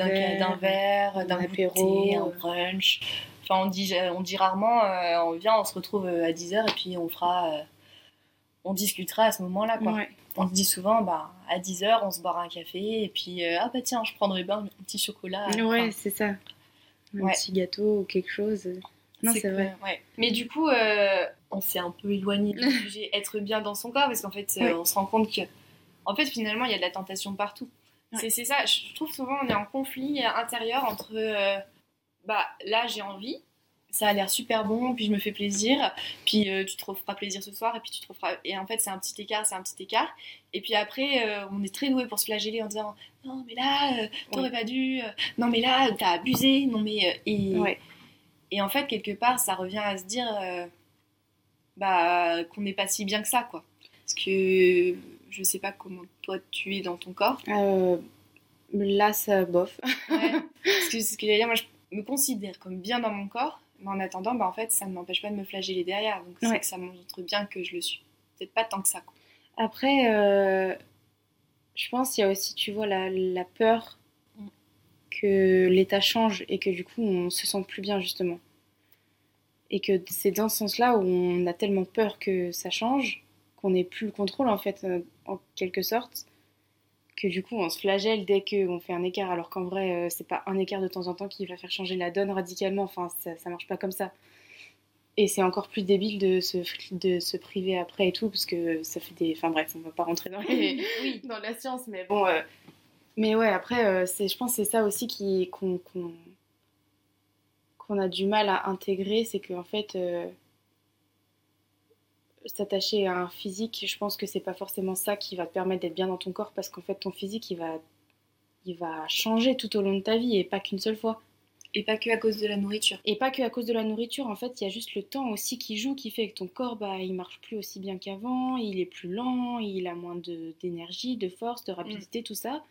[0.57, 1.25] verre.
[1.25, 2.99] d'un apéro, un brunch.
[3.43, 6.73] Enfin, on dit, on dit rarement, euh, on vient, on se retrouve à 10h et
[6.75, 7.49] puis on fera.
[8.65, 9.93] on discutera à ce moment-là, quoi.
[9.93, 10.09] Ouais.
[10.37, 13.69] On se dit souvent, bah, à 10h, on se boira un café et puis, ah
[13.73, 15.47] bah tiens, je prendrai bien un petit chocolat.
[15.55, 16.31] Ouais, Enfin, c'est ça.
[17.15, 17.33] Un Ouais.
[17.33, 18.67] petit gâteau ou quelque chose.
[19.23, 19.75] Non, c'est vrai.
[19.83, 20.01] ouais.
[20.17, 23.91] Mais du coup, euh, on s'est un peu éloigné du sujet être bien dans son
[23.91, 25.41] corps parce qu'en fait, euh, on se rend compte que,
[26.05, 27.69] en fait, finalement, il y a de la tentation partout.
[28.11, 28.19] Ouais.
[28.19, 28.65] C'est c'est ça.
[28.65, 31.57] Je trouve souvent on est en conflit intérieur entre, euh,
[32.25, 33.41] bah là j'ai envie,
[33.95, 35.91] ça a l'air super bon, puis je me fais plaisir,
[36.25, 38.33] puis euh, tu te referas plaisir ce soir, et puis tu te referas.
[38.43, 40.09] Et en fait, c'est un petit écart, c'est un petit écart.
[40.53, 43.55] Et puis après, euh, on est très doué pour se flageller en disant non mais
[43.55, 45.01] là, euh, t'aurais pas dû,
[45.37, 47.79] non mais là, t'as abusé, non mais et Ouais.
[48.51, 50.27] et en fait, quelque part, ça revient à se dire
[51.77, 53.63] bah, qu'on n'est pas si bien que ça, quoi.
[54.03, 54.95] Parce que
[55.29, 57.41] je sais pas comment toi tu es dans ton corps.
[58.73, 59.79] Là, ça bof.
[60.09, 60.31] Ouais.
[60.63, 61.63] Parce que c'est ce que j'allais dire, moi je
[61.95, 64.93] me considère comme bien dans mon corps, Mais en attendant, bah, en fait, ça ne
[64.93, 66.23] m'empêche pas de me flageller derrière.
[66.23, 66.59] Donc Ouais.
[66.59, 68.03] que ça montre bien que je le suis.
[68.37, 69.01] Peut-être pas tant que ça.
[69.01, 69.13] Quoi.
[69.57, 70.75] Après, euh,
[71.75, 73.97] je pense qu'il y a aussi, tu vois, la, la peur
[74.37, 74.47] Mm.
[75.11, 78.39] que l'état change et que du coup, on se sente plus bien, justement.
[79.71, 83.23] Et que c'est dans ce sens-là où on a tellement peur que ça change
[83.57, 86.25] qu'on n'ait plus le contrôle, en fait, euh, en quelque sorte,
[87.15, 90.07] que du coup, on se flagelle dès qu'on fait un écart, alors qu'en vrai, euh,
[90.09, 92.83] c'est pas un écart de temps en temps qui va faire changer la donne radicalement.
[92.83, 94.11] Enfin, ça, ça marche pas comme ça.
[95.17, 96.57] Et c'est encore plus débile de se,
[96.93, 99.33] de se priver après et tout, parce que ça fait des.
[99.37, 101.21] Enfin bref, on va pas rentrer dans, les- Oui.
[101.23, 102.25] dans la science, mais bon.
[102.27, 102.41] euh,
[103.15, 106.11] Mais ouais, après, euh, c'est, je pense que c'est ça aussi qui, qu'on, qu'on,
[107.77, 110.27] qu'on a du mal à intégrer, c'est qu'en fait, euh,
[112.45, 115.81] s'attacher à un physique, je pense que c'est pas forcément ça qui va te permettre
[115.81, 117.79] d'être bien dans ton corps, parce qu'en fait, ton physique, il va,
[118.65, 121.21] il va changer tout au long de ta vie, et pas qu'une seule fois.
[121.77, 122.99] Et pas que à cause de la nourriture.
[123.03, 125.03] Et pas que à cause de la nourriture, en fait, il y a juste le
[125.03, 127.97] temps aussi qui joue, qui fait que ton corps, bah, il marche plus aussi bien
[127.97, 132.33] qu'avant, il est plus lent, il a moins de- d'énergie, de, force, de rapidité, tout
[132.35, 132.63] ça.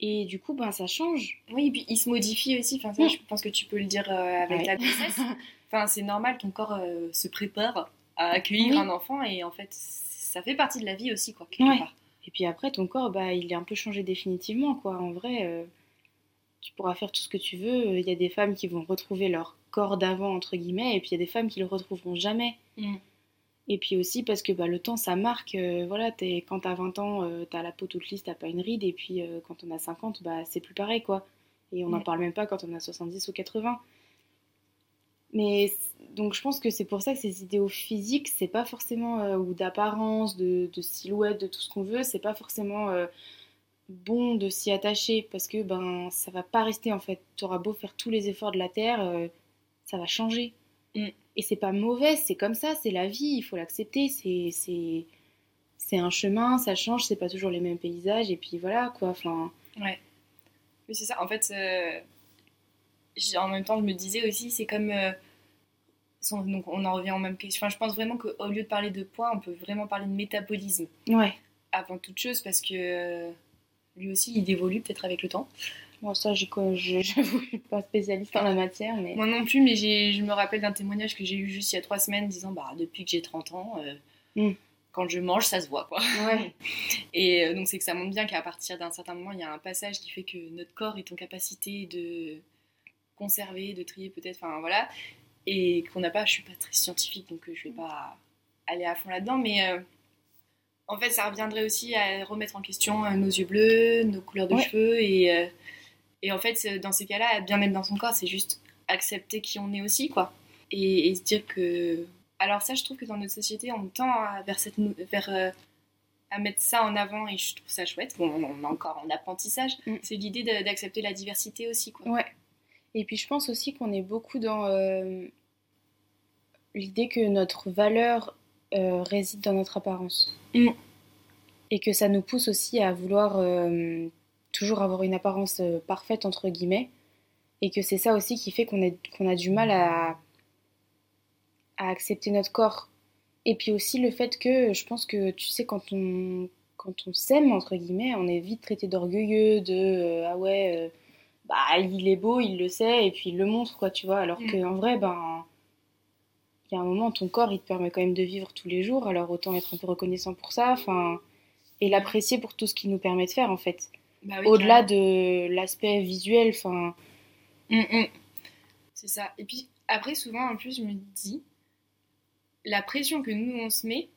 [0.00, 1.42] Et du coup, ben, ça change.
[1.52, 2.76] Oui, et puis il se modifie aussi.
[2.76, 3.08] Enfin, ça, Mm.
[3.10, 4.64] je pense que tu peux le dire euh, avec Ouais.
[4.64, 5.20] la grossesse.
[5.66, 8.78] Enfin, c'est normal, ton corps euh, se prépare à accueillir Oui.
[8.78, 11.78] un enfant et en fait, ça fait partie de la vie aussi, quoi, quelque Ouais.
[11.78, 11.94] part.
[12.26, 14.96] Et puis après, ton corps, bah, il est un peu changé définitivement, quoi.
[14.96, 15.64] En vrai, euh,
[16.60, 17.98] tu pourras faire tout ce que tu veux.
[17.98, 21.08] Il y a des femmes qui vont retrouver leur corps d'avant, entre guillemets, et puis
[21.10, 22.54] il y a des femmes qui le retrouveront jamais.
[22.76, 22.96] Mm.
[23.68, 25.54] Et puis aussi parce que bah, le temps, ça marque.
[25.54, 28.48] euh, voilà, t'es, quand t'as 20 ans, euh, t'as la peau toute lisse, t'as pas
[28.48, 28.84] une ride.
[28.84, 31.26] Et puis euh, quand on a 50, bah, c'est plus pareil, quoi.
[31.72, 33.78] Et on n'en parle même pas quand on a 70 ou 80.
[35.32, 35.72] Mais
[36.14, 39.36] donc je pense que c'est pour ça que ces idéaux physiques, c'est pas forcément, euh,
[39.36, 43.06] ou d'apparence, de, de silhouette, de tout ce qu'on veut, c'est pas forcément euh,
[43.88, 47.20] bon de s'y attacher parce que ben ça va pas rester en fait.
[47.36, 49.28] Tu auras beau faire tous les efforts de la terre, euh,
[49.84, 50.52] ça va changer.
[50.94, 51.08] Mm.
[51.36, 55.06] Et c'est pas mauvais, c'est comme ça, c'est la vie, il faut l'accepter, c'est
[55.96, 59.08] un chemin, ça change, c'est pas toujours les mêmes paysages et puis voilà quoi.
[59.08, 59.50] Enfin,
[60.88, 61.22] Oui, c'est ça.
[61.22, 61.50] En fait,
[63.36, 64.92] en même temps, je me disais aussi, c'est comme.
[66.30, 67.66] Donc, on en revient en même question.
[67.66, 70.12] Enfin, je pense vraiment qu'au lieu de parler de poids, on peut vraiment parler de
[70.12, 71.34] métabolisme ouais.
[71.72, 73.30] avant toute chose parce que euh,
[73.96, 75.48] lui aussi, il évolue peut-être avec le temps.
[76.00, 79.76] Bon, ça, j'avoue, je suis pas spécialiste en la matière, mais Moi non plus, mais
[79.76, 82.52] je me rappelle d'un témoignage que j'ai eu juste il y a trois semaines disant
[82.52, 83.94] bah, depuis que j'ai 30 ans, euh,
[84.34, 84.52] Mm.
[84.92, 85.84] quand je mange, ça se voit.
[85.84, 86.00] quoi.
[86.26, 86.54] ouais.
[87.14, 89.42] Et euh, donc, c'est que ça montre bien qu'à partir d'un certain moment, il y
[89.42, 92.38] a un passage qui fait que notre corps est en capacité de
[93.16, 94.88] conserver, de trier peut-être, enfin voilà.
[95.46, 98.16] Et qu'on n'a pas, je suis pas très scientifique, donc euh, je vais pas
[98.68, 99.80] aller à fond là-dedans, mais euh,
[100.86, 104.46] en fait, ça reviendrait aussi à remettre en question euh, nos yeux bleus, nos couleurs
[104.48, 104.62] de Ouais.
[104.62, 105.46] cheveux, et, euh,
[106.22, 109.58] et en fait, dans ces cas-là, bien être dans son corps, c'est juste accepter qui
[109.58, 110.32] on est aussi, quoi.
[110.70, 112.06] Et, et se dire que.
[112.38, 114.74] Alors, ça, je trouve que dans notre société, on tend à- vers cette.
[114.78, 115.50] vers, euh,
[116.30, 118.14] à mettre ça en avant et je trouve ça chouette.
[118.16, 119.72] Bon, on est encore en apprentissage.
[119.86, 119.96] Mm.
[120.02, 122.10] C'est l'idée d'accepter la diversité aussi, quoi.
[122.10, 122.24] Ouais.
[122.94, 125.26] Et puis je pense aussi qu'on est beaucoup dans euh,
[126.74, 128.36] l'idée que notre valeur
[128.74, 130.34] euh, réside dans notre apparence.
[130.54, 130.70] Mm.
[131.70, 134.08] Et que ça nous pousse aussi à vouloir euh,
[134.52, 136.90] toujours avoir une apparence parfaite, entre guillemets.
[137.62, 140.18] Et que c'est ça aussi qui fait qu'on a du mal à,
[141.78, 142.88] à accepter notre corps.
[143.44, 147.12] Et puis aussi le fait que je pense que, tu sais, quand on, quand on
[147.12, 150.90] s'aime, entre guillemets, on est vite traité d'orgueilleux, de euh, ah ouais.
[151.44, 154.18] Bah, il est beau, il le sait, et puis il le montre, quoi, tu vois.
[154.20, 154.50] Alors Mm.
[154.50, 155.44] qu'en vrai, ben,
[156.70, 158.68] il y a un moment, ton corps, il te permet quand même de vivre tous
[158.68, 161.20] les jours, alors autant être un peu reconnaissant pour ça, enfin,
[161.80, 163.90] et l'apprécier pour tout ce qu'il nous permet de faire, en fait.
[164.22, 166.94] Bah oui, Au-delà de l'aspect visuel, enfin,
[167.70, 168.06] Mm, mm.
[168.94, 169.32] C'est ça.
[169.38, 171.42] Et puis après, souvent, en plus, je me dis,
[172.64, 174.08] la pression que nous, on se met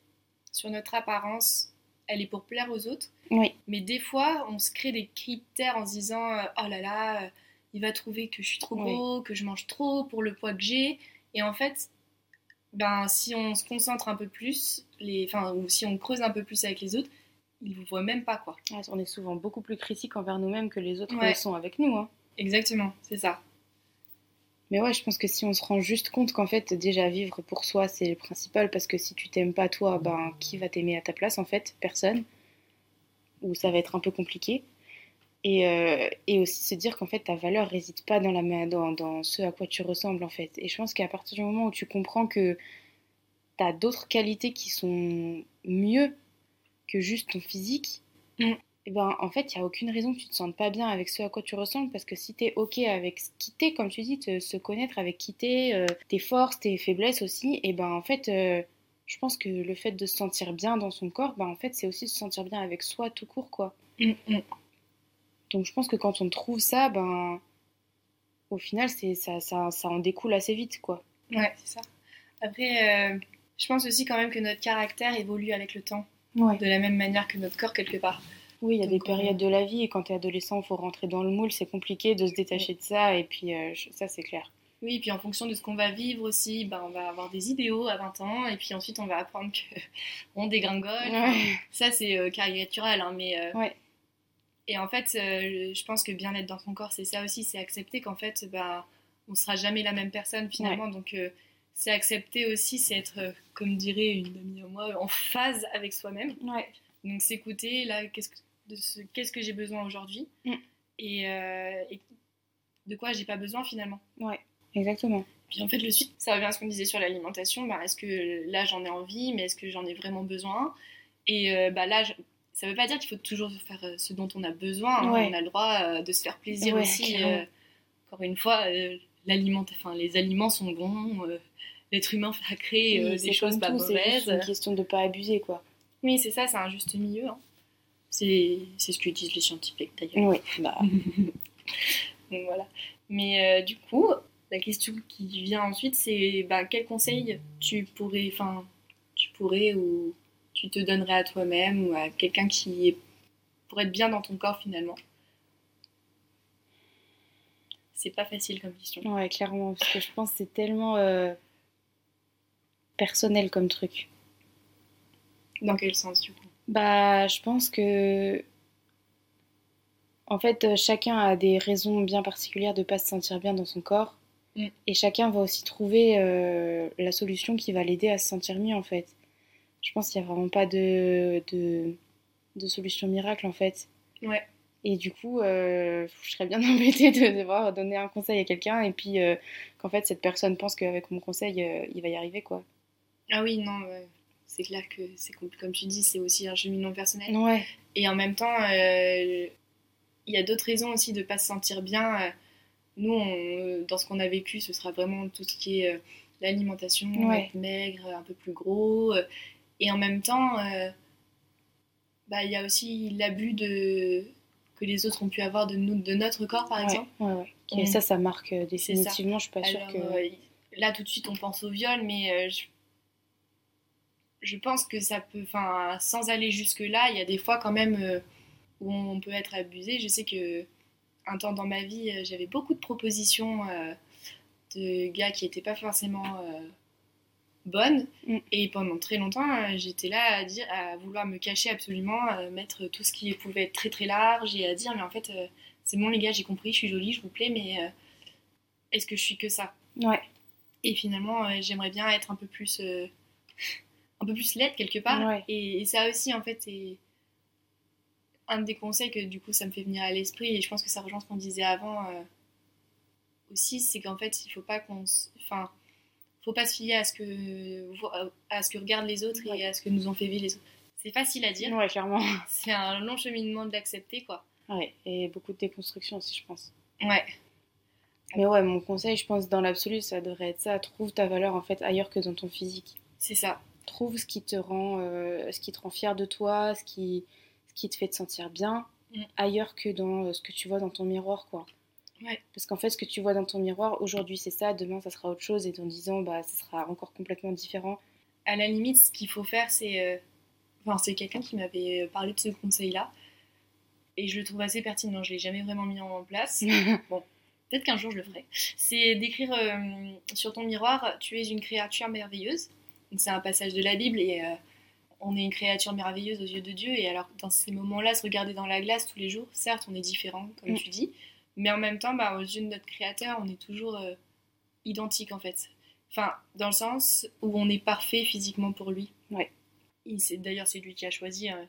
[0.52, 1.72] sur notre apparence,
[2.08, 3.08] elle est pour plaire aux autres.
[3.30, 6.80] oui, Mais des fois, on se crée des critères en se disant euh, Oh là
[6.80, 7.28] là, euh,
[7.74, 10.54] il va trouver que je suis trop gros, que je mange trop pour le poids
[10.54, 10.98] que j'ai.
[11.34, 11.88] Et en fait,
[12.72, 15.26] ben, si on se concentre un peu plus, les...
[15.28, 17.10] enfin, ou si on creuse un peu plus avec les autres,
[17.62, 18.56] ils vous voient même pas, quoi.
[18.88, 21.30] On est souvent beaucoup plus critique envers nous-mêmes que les autres Ouais.
[21.30, 22.08] le sont avec nous, hein.
[22.38, 23.40] Exactement, c'est ça.
[24.70, 27.42] Mais ouais, je pense que si on se rend juste compte qu'en fait, déjà vivre
[27.42, 30.68] pour soi, c'est le principal, parce que si tu t'aimes pas toi, ben qui va
[30.68, 31.74] t'aimer à ta place en fait?
[31.80, 32.24] Personne.
[33.42, 34.64] Ou ça va être un peu compliqué.
[35.44, 38.92] Et, euh, et aussi se dire qu'en fait, ta valeur réside pas dans, la, dans,
[38.92, 40.52] dans ce à quoi tu ressembles en fait.
[40.58, 42.58] Et je pense qu'à partir du moment où tu comprends que
[43.58, 46.16] tu as d'autres qualités qui sont mieux
[46.88, 48.02] que juste ton physique,
[48.40, 48.56] Mm.
[48.86, 50.86] Eh ben, en fait, il n'y a aucune raison que tu te sentes pas bien
[50.88, 53.74] avec ce à quoi tu ressembles, parce que si tu es OK avec qui t'es,
[53.74, 57.56] comme tu dis, te, se connaître avec qui t'es, euh, tes forces, tes faiblesses aussi,
[57.56, 58.62] et eh ben en fait, euh,
[59.06, 61.74] je pense que le fait de se sentir bien dans son corps, ben en fait,
[61.74, 63.74] c'est aussi se sentir bien avec soi tout court, quoi.
[63.98, 64.40] Mm, mm.
[65.50, 67.40] Donc je pense que quand on trouve ça, ben
[68.50, 71.02] au final, c'est ça, ça, ça en découle assez vite, quoi.
[71.32, 71.80] Ouais, c'est ça.
[72.40, 73.18] Après, euh,
[73.58, 76.56] je pense aussi quand même que notre caractère évolue avec le temps, Ouais.
[76.58, 78.22] de la même manière que notre corps quelque part.
[78.62, 80.60] Oui, il y a des Donc, périodes de la vie, et quand tu es adolescent,
[80.60, 83.54] il faut rentrer dans le moule, c'est compliqué de se détacher de ça, et puis
[83.54, 84.50] euh, ça, c'est clair.
[84.82, 87.30] Oui, et puis en fonction de ce qu'on va vivre aussi, ben, on va avoir
[87.30, 89.80] des idéaux à 20 ans, et puis ensuite on va apprendre que
[90.36, 91.10] on dégringole.
[91.10, 91.56] Ouais.
[91.70, 93.38] Ça, c'est euh, caricatural, hein, mais.
[93.40, 93.74] euh, Ouais.
[94.68, 97.58] Et en fait, euh, je pense que bien-être dans son corps, c'est ça aussi, c'est
[97.58, 98.86] accepter qu'en fait, bah,
[99.28, 100.88] on sera jamais la même personne finalement.
[100.88, 101.30] Donc, euh,
[101.72, 105.92] c'est accepter aussi, c'est être, euh, comme dirait une amie à moi, en phase avec
[105.92, 106.34] soi-même.
[106.42, 106.68] Ouais.
[107.04, 108.36] Donc, s'écouter, là, qu'est-ce que,
[108.68, 110.54] de ce- qu'est-ce que j'ai besoin aujourd'hui Mm.
[110.98, 112.00] et, euh, et
[112.86, 114.00] de quoi j'ai pas besoin finalement.
[114.74, 115.24] Exactement.
[115.48, 117.66] Puis en fait, le suite, ça revient à ce qu'on disait sur l'alimentation.
[117.66, 120.74] Bah, est-ce que là j'en ai envie, mais est-ce que j'en ai vraiment besoin?
[121.26, 122.12] Et euh, bah, là, je-
[122.52, 125.02] ça veut pas dire qu'il faut toujours faire euh, ce dont on a besoin.
[125.02, 125.12] hein.
[125.12, 125.28] Ouais.
[125.30, 127.16] On a le droit de se faire plaisir Ouais, aussi.
[128.08, 128.64] encore une fois,
[129.26, 131.26] l'aliment, enfin, les aliments sont bons.
[131.92, 134.28] L'être humain a créé Oui, des choses pas tout, C'est mauvaises.
[134.28, 135.62] une question de pas abuser, quoi.
[136.02, 137.26] Oui, c'est ça, c'est un juste milieu.
[137.28, 137.38] hein.
[138.10, 140.30] C'est c'est ce que disent les scientifiques d'ailleurs.
[140.30, 140.78] Oui, bah,
[142.30, 142.66] Donc voilà.
[143.08, 144.08] Mais euh, du coup,
[144.50, 148.64] la question qui vient ensuite, c'est bah, quel conseil tu pourrais, enfin,
[149.14, 150.14] tu pourrais ou
[150.52, 152.96] tu te donnerais à toi-même ou à quelqu'un qui est
[153.68, 154.96] pour être bien dans ton corps finalement?
[157.94, 159.14] C'est pas facile comme question.
[159.14, 161.34] ouais, clairement, parce que je pense que c'est tellement euh,
[162.96, 164.08] personnel comme truc.
[165.62, 166.45] Dans quel sens du coup?
[166.68, 168.42] Bah, je pense que.
[170.26, 173.64] En fait, euh, chacun a des raisons bien particulières de pas se sentir bien dans
[173.64, 174.16] son corps.
[174.56, 174.68] Mm.
[174.86, 178.74] Et chacun va aussi trouver euh, la solution qui va l'aider à se sentir mieux,
[178.74, 179.06] en fait.
[179.82, 181.94] Je pense qu'il n'y a vraiment pas de, de,
[182.56, 183.88] de solution miracle, en fait.
[184.22, 184.42] Ouais.
[184.84, 188.82] Et du coup, euh, je serais bien embêtée de devoir donner un conseil à quelqu'un
[188.82, 189.36] et puis euh,
[189.78, 192.64] qu'en fait, cette personne pense qu'avec mon conseil, il va y arriver, quoi.
[193.32, 194.06] Ah oui, non, ouais.
[194.46, 197.36] C'est clair que c'est com- comme tu dis, c'est aussi un cheminement personnel.
[197.36, 199.46] Ouais, Et en même temps, euh,
[200.26, 202.20] il y a d'autres raisons aussi de ne pas se sentir bien.
[202.22, 202.30] Euh,
[202.98, 205.98] Nous, on- dans ce qu'on a vécu, ce sera vraiment tout ce qui est euh,
[206.40, 207.44] l'alimentation, Ouais.
[207.44, 209.12] être maigre, un peu plus gros.
[209.12, 209.22] euh,
[209.80, 210.88] et en même temps, euh,
[212.28, 214.24] bah, il y a aussi l'abus de
[214.76, 217.08] que les autres ont pu avoir de, nous, de notre corps, par ouais, exemple.
[217.20, 217.44] On-
[217.76, 218.66] Et ça, ça marque euh, ça.
[218.66, 219.38] définitivement.
[219.38, 219.96] Je suis pas sûre que.
[219.98, 220.28] euh,
[220.78, 222.62] là, tout de suite, on pense au viol, mais euh, je,
[224.46, 227.72] je pense que ça peut, enfin, sans aller jusque-là, il y a des fois quand
[227.72, 228.20] même euh,
[228.80, 229.98] où on peut être abusé.
[230.00, 230.64] Je sais que
[231.26, 233.92] un temps dans ma vie, euh, j'avais beaucoup de propositions euh,
[234.76, 236.68] de gars qui n'étaient pas forcément euh,
[237.66, 238.38] bonnes, Mm.
[238.52, 242.86] et pendant très longtemps, j'étais là à dire, à vouloir me cacher absolument, euh, mettre
[242.88, 245.32] tout ce qui pouvait être très très large et à dire, mais en fait,
[245.84, 247.92] c'est bon les gars, j'ai compris, je suis jolie, je vous plais, mais
[248.92, 249.74] est-ce que je suis que ça?
[249.96, 250.20] Ouais,
[250.84, 252.80] et finalement, j'aimerais bien être un peu plus,
[254.20, 255.26] un peu plus laide quelque part.
[255.26, 255.44] Ouais.
[255.48, 256.96] Et, et ça aussi, en fait, c'est
[258.48, 260.56] un des conseils que du coup, ça me fait venir à l'esprit.
[260.56, 262.22] Et je pense que ça rejoint ce qu'on disait avant euh,
[263.52, 265.04] aussi, c'est qu'en fait, il faut pas qu'on,
[265.42, 265.70] enfin,
[266.44, 267.90] faut pas se fier à ce que,
[268.50, 269.58] à ce que regardent les autres Ouais.
[269.58, 270.64] et à ce que nous ont fait vivre les autres.
[270.98, 271.72] C'est facile à dire.
[271.76, 272.20] ouais, clairement.
[272.48, 274.44] C'est un long cheminement de l'accepter, quoi.
[274.68, 276.72] Ouais, et beaucoup de déconstruction aussi, je pense.
[277.00, 277.24] Ouais.
[278.36, 280.78] Mais ouais, mon conseil, je pense, dans l'absolu, ça devrait être ça.
[280.80, 282.96] Trouve ta valeur, en fait, ailleurs que dans ton physique.
[283.18, 283.60] C'est ça.
[283.86, 287.24] Trouve ce qui te rend, euh, ce qui te rend fier de toi, ce qui,
[287.68, 289.22] ce qui te fait te sentir bien, Mm.
[289.36, 291.64] ailleurs que dans euh, ce que tu vois dans ton miroir, quoi.
[292.22, 292.42] Ouais.
[292.54, 295.10] Parce qu'en fait, ce que tu vois dans ton miroir, aujourd'hui c'est ça, demain ça
[295.10, 298.00] sera autre chose, et dans 10 ans, bah, ça sera encore complètement différent.
[298.46, 300.00] à la limite, ce qu'il faut faire, c'est.
[300.00, 300.18] euh,
[300.88, 303.10] Enfin, c'est quelqu'un qui m'avait parlé de ce conseil-là.
[304.16, 305.22] Et je le trouve assez pertinent.
[305.24, 306.60] Je l'ai jamais vraiment mis en place.
[307.70, 308.44] Peut-être qu'un jour je le ferai.
[308.76, 309.52] C'est d'écrire
[310.34, 312.68] sur ton miroir Tu es une créature merveilleuse.
[313.18, 314.54] C'est un passage de la Bible et euh,
[315.20, 316.90] on est une créature merveilleuse aux yeux de Dieu.
[316.98, 319.94] Et alors, dans ces moments-là, se regarder dans la glace tous les jours, certes, on
[319.94, 320.78] est différent, comme Mm.
[320.78, 321.12] tu dis.
[321.56, 324.14] Mais en même temps, bah, aux yeux de notre créateur, on est toujours euh,
[324.84, 325.68] identique en fait.
[326.10, 329.10] Enfin, dans le sens où on est parfait physiquement pour lui.
[329.30, 329.50] Ouais.
[330.38, 331.50] D'ailleurs, c'est lui qui a choisi.
[331.50, 331.64] euh,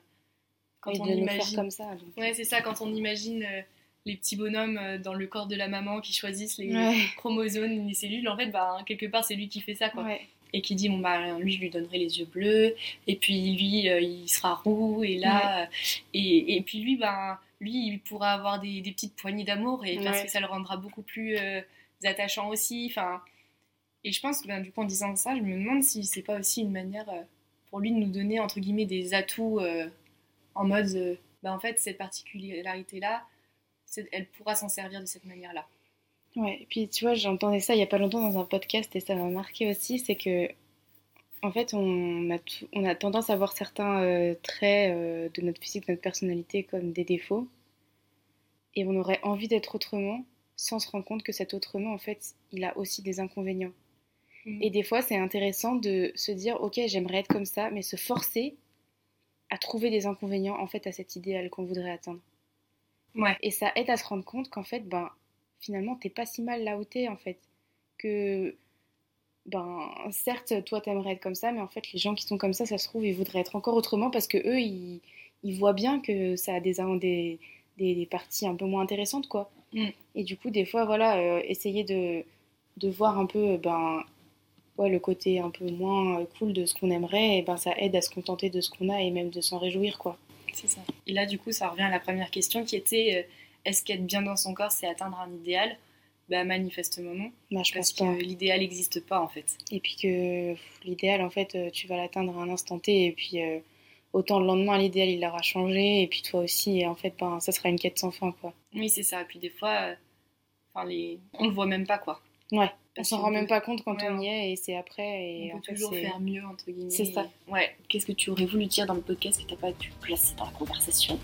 [0.80, 1.42] quand et on de imagine.
[1.42, 1.96] faire comme ça.
[1.96, 2.16] donc.
[2.18, 3.62] Ouais, c'est ça, quand on imagine euh,
[4.06, 6.96] les petits bonhommes dans le corps de la maman qui choisissent les Ouais.
[7.18, 10.04] chromosomes, les cellules, en fait, bah, quelque part, c'est lui qui fait ça, quoi.
[10.04, 10.22] Ouais.
[10.54, 12.76] Et qui dit bon bah lui je lui donnerai les yeux bleus
[13.08, 15.66] et puis lui euh, il sera roux et là euh,
[16.14, 19.98] et, et, puis lui ben lui il pourra avoir des, des petites poignées d'amour et
[20.04, 21.62] parce que ça le rendra beaucoup plus euh,
[22.04, 23.22] attachant aussi enfin
[24.04, 26.22] et je pense que ben, du coup en disant ça je me demande si c'est
[26.22, 27.10] pas aussi une manière
[27.70, 29.60] pour lui de nous donner entre guillemets des atouts
[30.56, 33.24] en mode ben, en fait cette particularité là
[34.12, 35.68] elle pourra s'en servir de cette manière là
[36.38, 38.96] Ouais, et puis tu vois, j'entendais ça il y a pas longtemps dans un podcast
[38.96, 40.48] et ça m'a marqué aussi, c'est que
[41.44, 42.38] en fait, on a,
[42.74, 46.64] on a tendance à voir certains euh, traits euh, de notre physique, de notre personnalité
[46.64, 47.48] comme des défauts,
[48.76, 50.24] et on aurait envie d'être autrement
[50.56, 53.74] sans se rendre compte que cet autrement, en fait, il a aussi des inconvénients.
[54.46, 54.62] Mmh.
[54.64, 57.96] Et des fois, c'est intéressant de se dire, ok, j'aimerais être comme ça, mais se
[57.96, 58.56] forcer
[59.50, 62.20] à trouver des inconvénients, en fait, à cet idéal qu'on voudrait atteindre.
[63.16, 63.38] Ouais.
[63.42, 65.10] Et ça aide à se rendre compte qu'en fait, ben,
[65.60, 67.38] finalement, t'es pas si mal là où t'es, en fait.
[67.98, 68.56] Que,
[69.46, 72.54] ben, certes, toi, t'aimerais être comme ça, mais en fait, les gens qui sont comme
[72.54, 75.02] ça, ça se trouve, ils voudraient être encore autrement parce que eux, ils,
[75.44, 77.40] ils voient bien que ça a des, des,
[77.78, 79.50] des, des parties un peu moins intéressantes, quoi.
[79.74, 79.88] Mm.
[80.16, 82.24] Et du coup, des fois, voilà, euh, essayer de,
[82.78, 84.04] de voir un peu, ben,
[84.78, 87.96] ouais, le côté un peu moins cool de ce qu'on aimerait, et ben, ça aide
[87.96, 90.18] à se contenter de ce qu'on a et même de s'en réjouir, quoi.
[90.54, 90.82] C'est ça.
[91.06, 93.28] Et là, du coup, ça revient à la première question qui était.
[93.66, 95.78] Est-ce qu'être bien dans son corps, c'est atteindre un idéal
[96.30, 97.32] bah, manifestement non.
[97.52, 99.58] Bah, je parce pense que l'idéal n'existe pas en fait.
[99.72, 103.12] Et puis que l'idéal, en fait, euh, tu vas l'atteindre à un instant T et
[103.14, 103.60] puis euh,
[104.14, 107.40] autant le lendemain, l'idéal, il aura changé et puis toi aussi, et en fait, ben,
[107.40, 108.54] ça sera une quête sans fin, quoi.
[108.74, 109.22] Oui, c'est ça.
[109.22, 111.20] Et puis des fois, euh, les...
[111.34, 112.22] on le voit même pas, quoi.
[112.52, 112.70] Ouais.
[112.96, 113.36] Parce on s'en rend peut...
[113.36, 115.04] même pas compte quand ouais, on y est et c'est après.
[115.04, 116.90] Et on en peut toujours fait, faire mieux, entre guillemets.
[116.90, 117.28] C'est ça.
[117.48, 117.76] Ouais.
[117.88, 120.36] Qu'est-ce que tu aurais voulu dire dans le podcast que tu n'as pas pu placer
[120.36, 121.20] dans la conversation?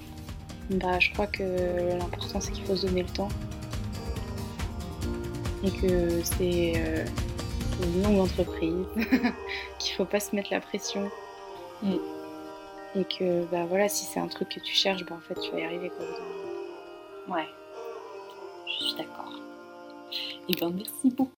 [0.70, 1.44] Bah, je crois que
[1.98, 3.30] l'important c'est qu'il faut se donner le temps
[5.64, 7.06] et que c'est euh,
[7.84, 8.86] une longue entreprise,
[9.80, 11.10] qu'il faut pas se mettre la pression
[11.82, 11.96] mm.
[12.96, 15.52] et que bah voilà si c'est un truc que tu cherches, bah en fait tu
[15.52, 17.36] vas y arriver quoi.
[17.36, 17.48] Ouais,
[18.68, 19.40] je suis d'accord.
[20.50, 21.32] Et ben merci beaucoup